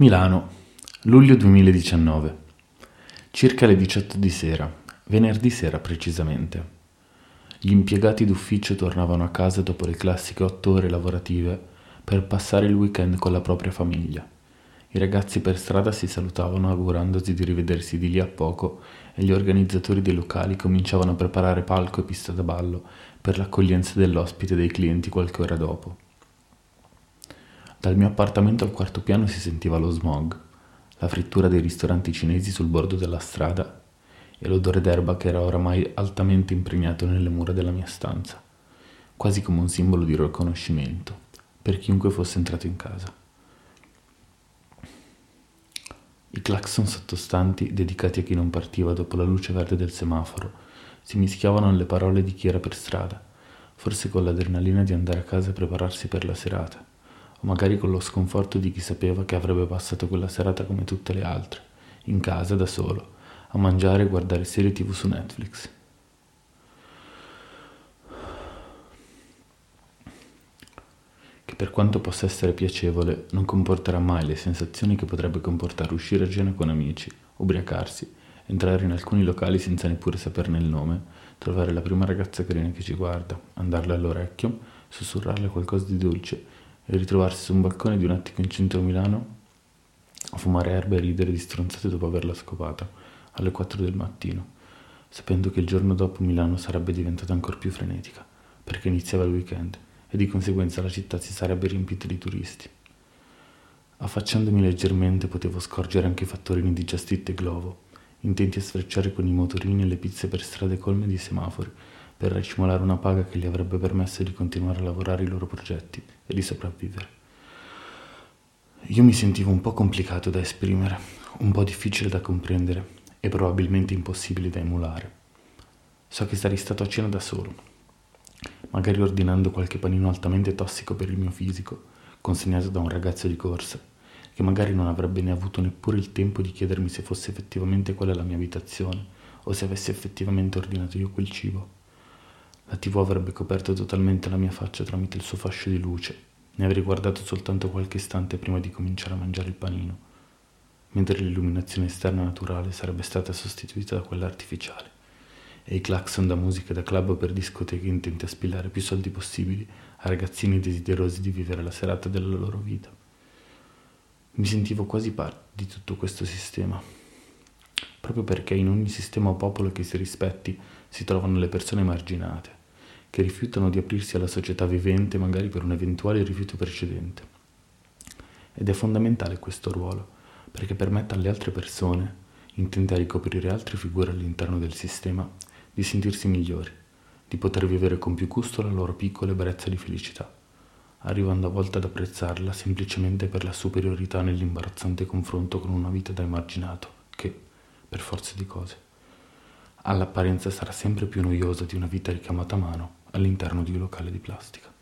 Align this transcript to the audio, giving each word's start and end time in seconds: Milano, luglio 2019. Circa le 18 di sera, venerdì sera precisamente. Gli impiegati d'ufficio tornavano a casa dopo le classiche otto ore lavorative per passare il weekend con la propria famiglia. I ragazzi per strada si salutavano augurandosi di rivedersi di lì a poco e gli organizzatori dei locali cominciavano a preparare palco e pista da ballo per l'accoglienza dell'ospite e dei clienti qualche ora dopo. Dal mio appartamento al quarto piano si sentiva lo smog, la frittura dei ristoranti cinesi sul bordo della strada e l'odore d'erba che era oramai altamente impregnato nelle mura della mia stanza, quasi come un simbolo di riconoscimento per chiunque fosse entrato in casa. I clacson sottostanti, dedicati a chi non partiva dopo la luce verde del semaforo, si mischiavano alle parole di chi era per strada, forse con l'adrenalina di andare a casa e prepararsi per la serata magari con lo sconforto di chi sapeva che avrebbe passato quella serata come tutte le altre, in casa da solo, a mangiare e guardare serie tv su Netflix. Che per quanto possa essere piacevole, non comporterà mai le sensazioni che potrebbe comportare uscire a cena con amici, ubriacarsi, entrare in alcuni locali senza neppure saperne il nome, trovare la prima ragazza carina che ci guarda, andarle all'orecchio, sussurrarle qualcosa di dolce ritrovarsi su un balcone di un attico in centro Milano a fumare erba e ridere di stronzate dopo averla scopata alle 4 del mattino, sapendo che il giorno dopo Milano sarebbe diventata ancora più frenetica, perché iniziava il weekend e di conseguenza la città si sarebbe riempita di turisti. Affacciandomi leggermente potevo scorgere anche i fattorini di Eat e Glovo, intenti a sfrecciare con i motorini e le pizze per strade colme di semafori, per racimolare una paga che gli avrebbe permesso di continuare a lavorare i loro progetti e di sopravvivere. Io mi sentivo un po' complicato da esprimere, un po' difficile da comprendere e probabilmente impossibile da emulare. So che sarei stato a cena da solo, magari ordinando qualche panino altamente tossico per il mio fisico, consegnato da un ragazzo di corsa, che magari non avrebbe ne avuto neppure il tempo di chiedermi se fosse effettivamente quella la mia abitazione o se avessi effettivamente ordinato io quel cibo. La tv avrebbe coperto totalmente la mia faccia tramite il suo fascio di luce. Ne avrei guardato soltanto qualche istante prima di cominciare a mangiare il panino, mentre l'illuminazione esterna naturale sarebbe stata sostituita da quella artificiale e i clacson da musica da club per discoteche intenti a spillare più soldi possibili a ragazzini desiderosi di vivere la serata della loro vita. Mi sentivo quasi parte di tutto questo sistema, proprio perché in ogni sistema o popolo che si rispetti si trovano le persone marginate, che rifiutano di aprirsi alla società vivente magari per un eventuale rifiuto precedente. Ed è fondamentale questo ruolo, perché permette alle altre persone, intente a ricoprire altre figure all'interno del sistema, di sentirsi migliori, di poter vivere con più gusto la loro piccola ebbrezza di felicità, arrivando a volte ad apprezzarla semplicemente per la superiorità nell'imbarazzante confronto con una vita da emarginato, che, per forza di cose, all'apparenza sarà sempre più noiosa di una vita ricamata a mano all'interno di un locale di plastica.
Milano, 0.00 0.48
luglio 1.06 1.34
2019. 1.34 2.36
Circa 3.32 3.66
le 3.66 3.74
18 3.74 4.16
di 4.16 4.30
sera, 4.30 4.72
venerdì 5.06 5.50
sera 5.50 5.80
precisamente. 5.80 6.64
Gli 7.58 7.72
impiegati 7.72 8.24
d'ufficio 8.24 8.76
tornavano 8.76 9.24
a 9.24 9.30
casa 9.30 9.60
dopo 9.60 9.86
le 9.86 9.96
classiche 9.96 10.44
otto 10.44 10.70
ore 10.70 10.88
lavorative 10.88 11.60
per 12.04 12.22
passare 12.22 12.66
il 12.66 12.74
weekend 12.74 13.18
con 13.18 13.32
la 13.32 13.40
propria 13.40 13.72
famiglia. 13.72 14.24
I 14.90 14.98
ragazzi 15.00 15.40
per 15.40 15.58
strada 15.58 15.90
si 15.90 16.06
salutavano 16.06 16.70
augurandosi 16.70 17.34
di 17.34 17.42
rivedersi 17.42 17.98
di 17.98 18.08
lì 18.08 18.20
a 18.20 18.26
poco 18.28 18.82
e 19.16 19.24
gli 19.24 19.32
organizzatori 19.32 20.00
dei 20.00 20.14
locali 20.14 20.54
cominciavano 20.54 21.10
a 21.10 21.16
preparare 21.16 21.62
palco 21.62 22.02
e 22.02 22.04
pista 22.04 22.30
da 22.30 22.44
ballo 22.44 22.84
per 23.20 23.36
l'accoglienza 23.36 23.98
dell'ospite 23.98 24.54
e 24.54 24.58
dei 24.58 24.68
clienti 24.68 25.10
qualche 25.10 25.42
ora 25.42 25.56
dopo. 25.56 26.06
Dal 27.80 27.96
mio 27.96 28.08
appartamento 28.08 28.64
al 28.64 28.72
quarto 28.72 29.02
piano 29.02 29.28
si 29.28 29.38
sentiva 29.38 29.78
lo 29.78 29.90
smog, 29.90 30.36
la 30.98 31.06
frittura 31.06 31.46
dei 31.46 31.60
ristoranti 31.60 32.10
cinesi 32.10 32.50
sul 32.50 32.66
bordo 32.66 32.96
della 32.96 33.20
strada 33.20 33.82
e 34.36 34.48
l'odore 34.48 34.80
d'erba 34.80 35.16
che 35.16 35.28
era 35.28 35.40
oramai 35.40 35.88
altamente 35.94 36.52
impregnato 36.54 37.06
nelle 37.06 37.28
mura 37.28 37.52
della 37.52 37.70
mia 37.70 37.86
stanza, 37.86 38.42
quasi 39.16 39.42
come 39.42 39.60
un 39.60 39.68
simbolo 39.68 40.02
di 40.02 40.16
riconoscimento 40.16 41.26
per 41.62 41.78
chiunque 41.78 42.10
fosse 42.10 42.38
entrato 42.38 42.66
in 42.66 42.74
casa. 42.74 43.14
I 46.30 46.42
clacson 46.42 46.84
sottostanti, 46.84 47.72
dedicati 47.72 48.18
a 48.18 48.22
chi 48.24 48.34
non 48.34 48.50
partiva 48.50 48.92
dopo 48.92 49.16
la 49.16 49.22
luce 49.22 49.52
verde 49.52 49.76
del 49.76 49.92
semaforo, 49.92 50.50
si 51.02 51.16
mischiavano 51.16 51.68
alle 51.68 51.84
parole 51.84 52.24
di 52.24 52.34
chi 52.34 52.48
era 52.48 52.58
per 52.58 52.74
strada, 52.74 53.22
forse 53.76 54.08
con 54.08 54.24
l'adrenalina 54.24 54.82
di 54.82 54.94
andare 54.94 55.20
a 55.20 55.22
casa 55.22 55.50
e 55.50 55.52
prepararsi 55.52 56.08
per 56.08 56.24
la 56.24 56.34
serata 56.34 56.96
magari 57.40 57.78
con 57.78 57.90
lo 57.90 58.00
sconforto 58.00 58.58
di 58.58 58.72
chi 58.72 58.80
sapeva 58.80 59.24
che 59.24 59.36
avrebbe 59.36 59.66
passato 59.66 60.08
quella 60.08 60.28
serata 60.28 60.64
come 60.64 60.84
tutte 60.84 61.12
le 61.12 61.22
altre, 61.22 61.60
in 62.04 62.20
casa 62.20 62.56
da 62.56 62.66
solo, 62.66 63.16
a 63.48 63.58
mangiare 63.58 64.02
e 64.02 64.06
guardare 64.06 64.44
serie 64.44 64.72
tv 64.72 64.92
su 64.92 65.08
Netflix. 65.08 65.68
Che 71.44 71.54
per 71.54 71.70
quanto 71.70 72.00
possa 72.00 72.26
essere 72.26 72.52
piacevole, 72.52 73.26
non 73.30 73.44
comporterà 73.44 73.98
mai 73.98 74.26
le 74.26 74.36
sensazioni 74.36 74.96
che 74.96 75.06
potrebbe 75.06 75.40
comportare 75.40 75.94
uscire 75.94 76.24
a 76.24 76.28
cena 76.28 76.52
con 76.52 76.68
amici, 76.68 77.10
ubriacarsi, 77.36 78.14
entrare 78.46 78.84
in 78.84 78.92
alcuni 78.92 79.22
locali 79.22 79.58
senza 79.58 79.88
neppure 79.88 80.18
saperne 80.18 80.58
il 80.58 80.64
nome, 80.64 81.00
trovare 81.38 81.72
la 81.72 81.80
prima 81.80 82.04
ragazza 82.04 82.44
carina 82.44 82.70
che 82.70 82.82
ci 82.82 82.94
guarda, 82.94 83.38
andarle 83.54 83.94
all'orecchio, 83.94 84.58
sussurrarle 84.88 85.48
qualcosa 85.48 85.86
di 85.86 85.96
dolce 85.96 86.56
ritrovarsi 86.96 87.44
su 87.44 87.54
un 87.54 87.60
balcone 87.60 87.98
di 87.98 88.04
un 88.04 88.12
attico 88.12 88.40
in 88.40 88.48
centro 88.48 88.80
Milano 88.80 89.36
a 90.30 90.36
fumare 90.38 90.70
erba 90.70 90.96
e 90.96 91.00
ridere 91.00 91.30
di 91.30 91.38
stronzate 91.38 91.88
dopo 91.88 92.06
averla 92.06 92.34
scopata 92.34 92.88
alle 93.32 93.50
4 93.50 93.82
del 93.82 93.94
mattino, 93.94 94.46
sapendo 95.08 95.50
che 95.50 95.60
il 95.60 95.66
giorno 95.66 95.94
dopo 95.94 96.22
Milano 96.22 96.56
sarebbe 96.56 96.92
diventata 96.92 97.32
ancora 97.32 97.56
più 97.56 97.70
frenetica, 97.70 98.26
perché 98.64 98.88
iniziava 98.88 99.24
il 99.24 99.32
weekend 99.32 99.78
e 100.08 100.16
di 100.16 100.26
conseguenza 100.26 100.82
la 100.82 100.88
città 100.88 101.18
si 101.18 101.32
sarebbe 101.32 101.68
riempita 101.68 102.06
di 102.06 102.18
turisti. 102.18 102.68
Affacciandomi 103.98 104.60
leggermente 104.60 105.26
potevo 105.26 105.60
scorgere 105.60 106.06
anche 106.06 106.24
i 106.24 106.26
fattorini 106.26 106.72
di 106.72 106.86
Eat 106.88 107.28
e 107.28 107.34
Glovo, 107.34 107.82
intenti 108.20 108.58
a 108.58 108.62
sfrecciare 108.62 109.12
con 109.12 109.26
i 109.26 109.32
motorini 109.32 109.82
e 109.82 109.86
le 109.86 109.96
pizze 109.96 110.28
per 110.28 110.42
strade 110.42 110.78
colme 110.78 111.06
di 111.06 111.18
semafori, 111.18 111.70
per 112.18 112.32
racimolare 112.32 112.82
una 112.82 112.96
paga 112.96 113.24
che 113.24 113.38
gli 113.38 113.46
avrebbe 113.46 113.78
permesso 113.78 114.24
di 114.24 114.32
continuare 114.32 114.80
a 114.80 114.82
lavorare 114.82 115.22
i 115.22 115.28
loro 115.28 115.46
progetti 115.46 116.02
e 116.26 116.34
di 116.34 116.42
sopravvivere. 116.42 117.08
Io 118.86 119.04
mi 119.04 119.12
sentivo 119.12 119.52
un 119.52 119.60
po' 119.60 119.72
complicato 119.72 120.28
da 120.28 120.40
esprimere, 120.40 120.98
un 121.38 121.52
po' 121.52 121.62
difficile 121.62 122.08
da 122.08 122.20
comprendere 122.20 122.96
e 123.20 123.28
probabilmente 123.28 123.94
impossibile 123.94 124.50
da 124.50 124.58
emulare. 124.58 125.12
So 126.08 126.26
che 126.26 126.34
sarei 126.34 126.56
stato 126.56 126.82
a 126.82 126.88
cena 126.88 127.06
da 127.06 127.20
solo, 127.20 127.54
magari 128.70 129.00
ordinando 129.00 129.52
qualche 129.52 129.78
panino 129.78 130.08
altamente 130.08 130.56
tossico 130.56 130.96
per 130.96 131.10
il 131.10 131.18
mio 131.18 131.30
fisico, 131.30 131.84
consegnato 132.20 132.68
da 132.68 132.80
un 132.80 132.88
ragazzo 132.88 133.28
di 133.28 133.36
corsa, 133.36 133.78
che 134.34 134.42
magari 134.42 134.74
non 134.74 134.88
avrebbe 134.88 135.20
ne 135.20 135.30
avuto 135.30 135.60
neppure 135.60 135.98
il 135.98 136.10
tempo 136.10 136.42
di 136.42 136.50
chiedermi 136.50 136.88
se 136.88 137.02
fosse 137.02 137.30
effettivamente 137.30 137.94
quella 137.94 138.14
la 138.14 138.24
mia 138.24 138.34
abitazione 138.34 139.06
o 139.44 139.52
se 139.52 139.66
avessi 139.66 139.92
effettivamente 139.92 140.58
ordinato 140.58 140.98
io 140.98 141.10
quel 141.10 141.30
cibo. 141.30 141.76
La 142.70 142.76
tv 142.76 142.98
avrebbe 142.98 143.32
coperto 143.32 143.72
totalmente 143.72 144.28
la 144.28 144.36
mia 144.36 144.50
faccia 144.50 144.84
tramite 144.84 145.16
il 145.16 145.22
suo 145.22 145.38
fascio 145.38 145.70
di 145.70 145.78
luce. 145.78 146.26
Ne 146.56 146.66
avrei 146.66 146.82
guardato 146.82 147.24
soltanto 147.24 147.70
qualche 147.70 147.96
istante 147.96 148.36
prima 148.36 148.60
di 148.60 148.70
cominciare 148.70 149.14
a 149.14 149.16
mangiare 149.16 149.48
il 149.48 149.54
panino, 149.54 149.98
mentre 150.90 151.18
l'illuminazione 151.18 151.86
esterna 151.86 152.24
naturale 152.24 152.72
sarebbe 152.72 153.02
stata 153.02 153.32
sostituita 153.32 153.94
da 153.94 154.02
quella 154.02 154.26
artificiale 154.26 154.90
e 155.64 155.76
i 155.76 155.80
clacson 155.80 156.26
da 156.26 156.34
musica 156.34 156.74
da 156.74 156.82
club 156.82 157.16
per 157.16 157.32
discoteche 157.32 157.86
intenti 157.86 158.26
a 158.26 158.28
spillare 158.28 158.68
più 158.68 158.82
soldi 158.82 159.08
possibili 159.08 159.66
a 159.98 160.08
ragazzini 160.08 160.60
desiderosi 160.60 161.22
di 161.22 161.30
vivere 161.30 161.62
la 161.62 161.70
serata 161.70 162.10
della 162.10 162.36
loro 162.36 162.58
vita. 162.58 162.90
Mi 164.32 164.46
sentivo 164.46 164.84
quasi 164.84 165.12
parte 165.12 165.48
di 165.54 165.66
tutto 165.66 165.96
questo 165.96 166.26
sistema, 166.26 166.80
proprio 167.98 168.24
perché 168.24 168.54
in 168.54 168.68
ogni 168.68 168.88
sistema 168.88 169.30
o 169.30 169.36
popolo 169.36 169.72
che 169.72 169.84
si 169.84 169.96
rispetti 169.96 170.58
si 170.88 171.04
trovano 171.04 171.38
le 171.38 171.48
persone 171.48 171.82
marginate, 171.82 172.56
che 173.10 173.22
rifiutano 173.22 173.70
di 173.70 173.78
aprirsi 173.78 174.16
alla 174.16 174.26
società 174.26 174.66
vivente 174.66 175.18
magari 175.18 175.48
per 175.48 175.62
un 175.64 175.72
eventuale 175.72 176.22
rifiuto 176.22 176.56
precedente. 176.56 177.36
Ed 178.54 178.68
è 178.68 178.72
fondamentale 178.72 179.38
questo 179.38 179.72
ruolo, 179.72 180.16
perché 180.50 180.74
permette 180.74 181.14
alle 181.14 181.28
altre 181.28 181.50
persone, 181.50 182.26
intente 182.54 182.94
a 182.94 182.96
ricoprire 182.96 183.50
altre 183.50 183.76
figure 183.76 184.10
all'interno 184.10 184.58
del 184.58 184.74
sistema, 184.74 185.28
di 185.72 185.82
sentirsi 185.82 186.28
migliori, 186.28 186.70
di 187.28 187.36
poter 187.36 187.66
vivere 187.66 187.98
con 187.98 188.14
più 188.14 188.26
gusto 188.26 188.62
la 188.62 188.70
loro 188.70 188.94
piccola 188.94 189.32
ebbrezza 189.32 189.70
di 189.70 189.76
felicità, 189.76 190.32
arrivando 191.00 191.46
a 191.46 191.50
volte 191.50 191.78
ad 191.78 191.84
apprezzarla 191.84 192.52
semplicemente 192.52 193.26
per 193.26 193.44
la 193.44 193.52
superiorità 193.52 194.22
nell'imbarazzante 194.22 195.06
confronto 195.06 195.60
con 195.60 195.70
una 195.70 195.90
vita 195.90 196.12
da 196.12 196.22
emarginato, 196.22 196.88
che, 197.10 197.32
per 197.88 198.00
forza 198.00 198.34
di 198.36 198.46
cose, 198.46 198.86
all'apparenza 199.88 200.50
sarà 200.50 200.70
sempre 200.70 201.06
più 201.06 201.22
noiosa 201.22 201.64
di 201.64 201.74
una 201.74 201.86
vita 201.86 202.12
ricamata 202.12 202.54
a 202.54 202.58
mano 202.58 202.90
all'interno 203.12 203.62
di 203.62 203.72
un 203.72 203.78
locale 203.78 204.10
di 204.10 204.18
plastica. 204.18 204.77